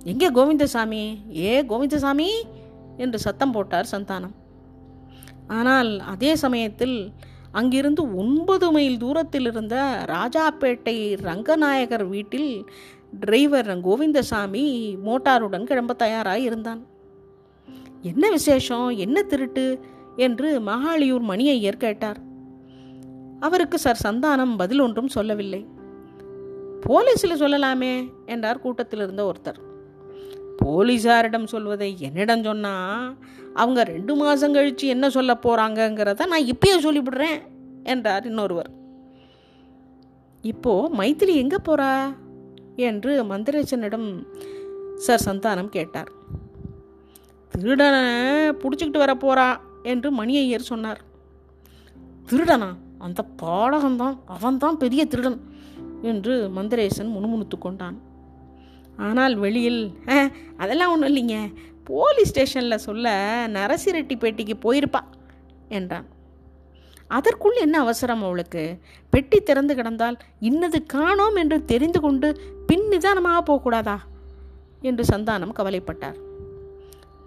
எங்கே 0.04 0.32
கோவிந்தசாமி? 0.32 1.18
ஏ 1.36 1.62
கோவிந்தசாமி? 1.62 2.30
என்று 2.98 3.20
சத்தம் 3.20 3.52
போட்டார் 3.52 3.88
சந்தானம். 3.92 4.36
ஆனால் 5.48 6.00
அதே 6.00 6.36
சமயத்தில் 6.36 7.14
அங்கிருந்து 7.52 8.16
ஒன்பது 8.16 8.72
மைல் 8.72 8.98
தூரத்தில் 8.98 9.46
இருந்த 9.46 10.06
ராஜாப்பேட்டை 10.06 11.16
ரங்கநாயகர் 11.16 12.08
வீட்டில் 12.08 12.70
டிரைவர் 13.20 13.80
கோவிந்தசாமி 13.80 14.96
மோட்டாருடன் 15.06 15.64
கிளம்ப 15.64 15.94
தயாராக 15.94 16.40
இருந்தான் 16.40 16.86
என்ன 18.02 18.30
விசேஷம்? 18.30 18.90
என்ன 18.90 19.24
திருட்டு? 19.24 19.80
என்று 20.26 20.50
மகாளியூர் 20.60 21.26
மணியையர் 21.32 21.84
கேட்டார். 21.86 22.20
அவருக்கு 23.40 23.78
சார் 23.80 24.04
சந்தானம் 24.04 24.54
பதில் 24.58 24.80
ஒன்றும் 24.80 25.16
சொல்லவில்லை. 25.18 25.62
போலீஸில் 26.86 27.42
சொல்லலாமே 27.42 27.94
என்றார் 28.26 28.64
கூட்டத்தில் 28.66 29.00
இருந்த 29.00 29.24
ஒருத்தர். 29.32 29.60
போலீஸாரிடம் 30.64 31.46
சொல்வதை 31.46 31.90
என்னிடம் 32.00 32.44
சொன்னா 32.44 32.74
அவங்க 33.54 33.84
ரெண்டு 33.84 34.14
மாதம் 34.16 34.54
கழித்து 34.54 34.88
என்ன 34.88 35.06
சொல்ல 35.10 35.32
போகிறாங்கங்கிறத 35.44 36.26
நான் 36.26 36.50
இப்பயே 36.54 36.78
சொல்லிவிடுறேன் 36.86 37.40
என்றார் 37.84 38.26
இன்னொருவர். 38.26 38.70
இப்போ 40.44 40.74
மைத்திரி 40.98 41.34
எங்கே 41.36 41.60
போறா? 41.68 41.92
என்று 42.90 43.14
மந்திரேசனிடம் 43.24 44.10
சார் 44.96 45.26
சந்தானம் 45.26 45.72
கேட்டார். 45.78 46.12
திருடனை 47.54 48.04
பிடிச்சிக்கிட்டு 48.62 49.04
வர 49.06 49.14
போறா. 49.14 49.48
என்று 49.84 50.10
மணியையர் 50.24 50.70
சொன்னார். 50.72 51.02
திருடனா? 52.30 52.70
அந்த 52.98 53.22
பாடகன்தான் 53.42 54.18
அவன்தான் 54.26 54.78
பெரிய 54.78 55.02
திருடன் 55.06 55.40
என்று 56.02 56.36
மந்திரேசன் 56.56 57.14
முணுமுணுத்து 57.16 57.58
கொண்டான். 57.60 57.98
ஆனால் 58.98 59.36
வெளியில் 59.36 59.82
அதெல்லாம் 60.58 60.92
ஒன்றும் 60.92 61.10
இல்லைங்க. 61.12 61.38
போலீஸ் 61.84 62.32
ஸ்டேஷனில் 62.32 62.84
சொல்ல 62.88 63.14
நரசிரெட்டிப்பேட்டைக்கு 63.54 64.56
போயிருப்பா 64.66 65.02
என்றான். 65.70 66.08
அதற்குள் 67.08 67.56
என்ன 67.56 67.76
அவசரம் 67.80 68.24
அவளுக்கு? 68.24 68.64
பெட்டி 69.10 69.38
திறந்து 69.40 69.76
கிடந்தால் 69.76 70.18
இன்னது 70.40 70.80
காணோம் 70.86 71.36
என்று 71.36 71.58
தெரிந்து 71.66 72.02
கொண்டு 72.02 72.28
பின் 72.68 72.88
நிதானமாக 72.88 73.42
போகக்கூடாதா? 73.48 73.98
என்று 74.82 75.04
சந்தானம் 75.12 75.58
கவலைப்பட்டார். 75.60 76.20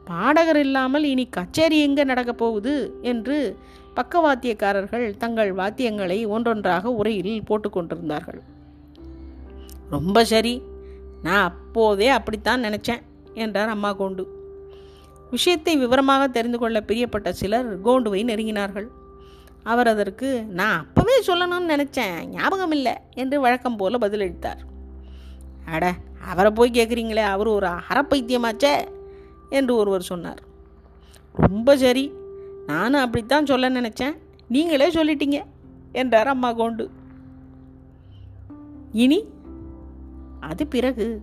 பாடகர் 0.04 0.56
இல்லாமல் 0.56 1.04
இனி 1.04 1.24
கச்சேரி 1.28 1.80
எங்கே 1.80 2.04
நடக்கப் 2.04 2.38
போகுது 2.38 2.74
என்று 3.02 3.36
பக்கவாத்தியக்காரர்கள் 3.94 5.06
தங்கள் 5.16 5.50
வாத்தியங்களை 5.54 6.18
ஒன்றொன்றாக 6.26 6.84
உரையில் 7.00 7.46
போட்டுக்கொண்டிருந்தார்கள் 7.48 8.40
ரொம்ப 9.90 10.24
சரி 10.24 10.54
நான் 11.22 11.44
அப்போதே 11.44 12.08
அப்படித்தான் 12.08 12.64
நினச்சேன் 12.64 13.02
என்றார் 13.34 13.68
அம்மா 13.68 13.90
கோண்டு. 13.94 14.24
விஷயத்தை 15.30 15.76
விவரமாக 15.76 16.22
தெரிந்து 16.28 16.58
கொள்ள 16.58 16.78
பிரியப்பட்ட 16.80 17.28
சிலர் 17.30 17.68
கோண்டுவை 17.82 18.20
நெருங்கினார்கள். 18.24 18.88
அவர் 19.62 19.86
அதற்கு 19.86 20.28
நான் 20.50 20.78
அப்பவே 20.78 21.16
சொல்லணும்னு 21.26 21.72
நினச்சேன் 21.74 22.16
ஞாபகம் 22.28 22.70
இல்லை 22.70 22.94
என்று 23.14 23.40
வழக்கம் 23.40 23.76
போல 23.76 23.98
பதிலளித்தார். 23.98 24.60
அட 25.66 25.84
அவரை 26.30 26.50
போய் 26.50 26.70
கேட்குறீங்களே 26.70 27.24
அவர் 27.24 27.46
ஒரு 27.46 27.68
அறப்பைத்தியமாச்சே 27.90 28.74
என்று 29.52 29.76
ஒருவர் 29.76 30.02
சொன்னார். 30.02 30.42
ரொம்ப 31.32 31.76
சரி. 31.76 32.12
நானும் 32.66 33.00
அப்படித்தான் 33.00 33.46
சொல்ல 33.46 33.70
நினச்சேன். 33.70 34.16
நீங்களே 34.48 34.90
சொல்லிட்டீங்க 34.90 35.42
என்றார் 35.92 36.26
அம்மா 36.26 36.56
கோண்டு. 36.56 36.88
இனி 38.92 39.24
அது 40.40 40.66
பிறகு. 40.66 41.22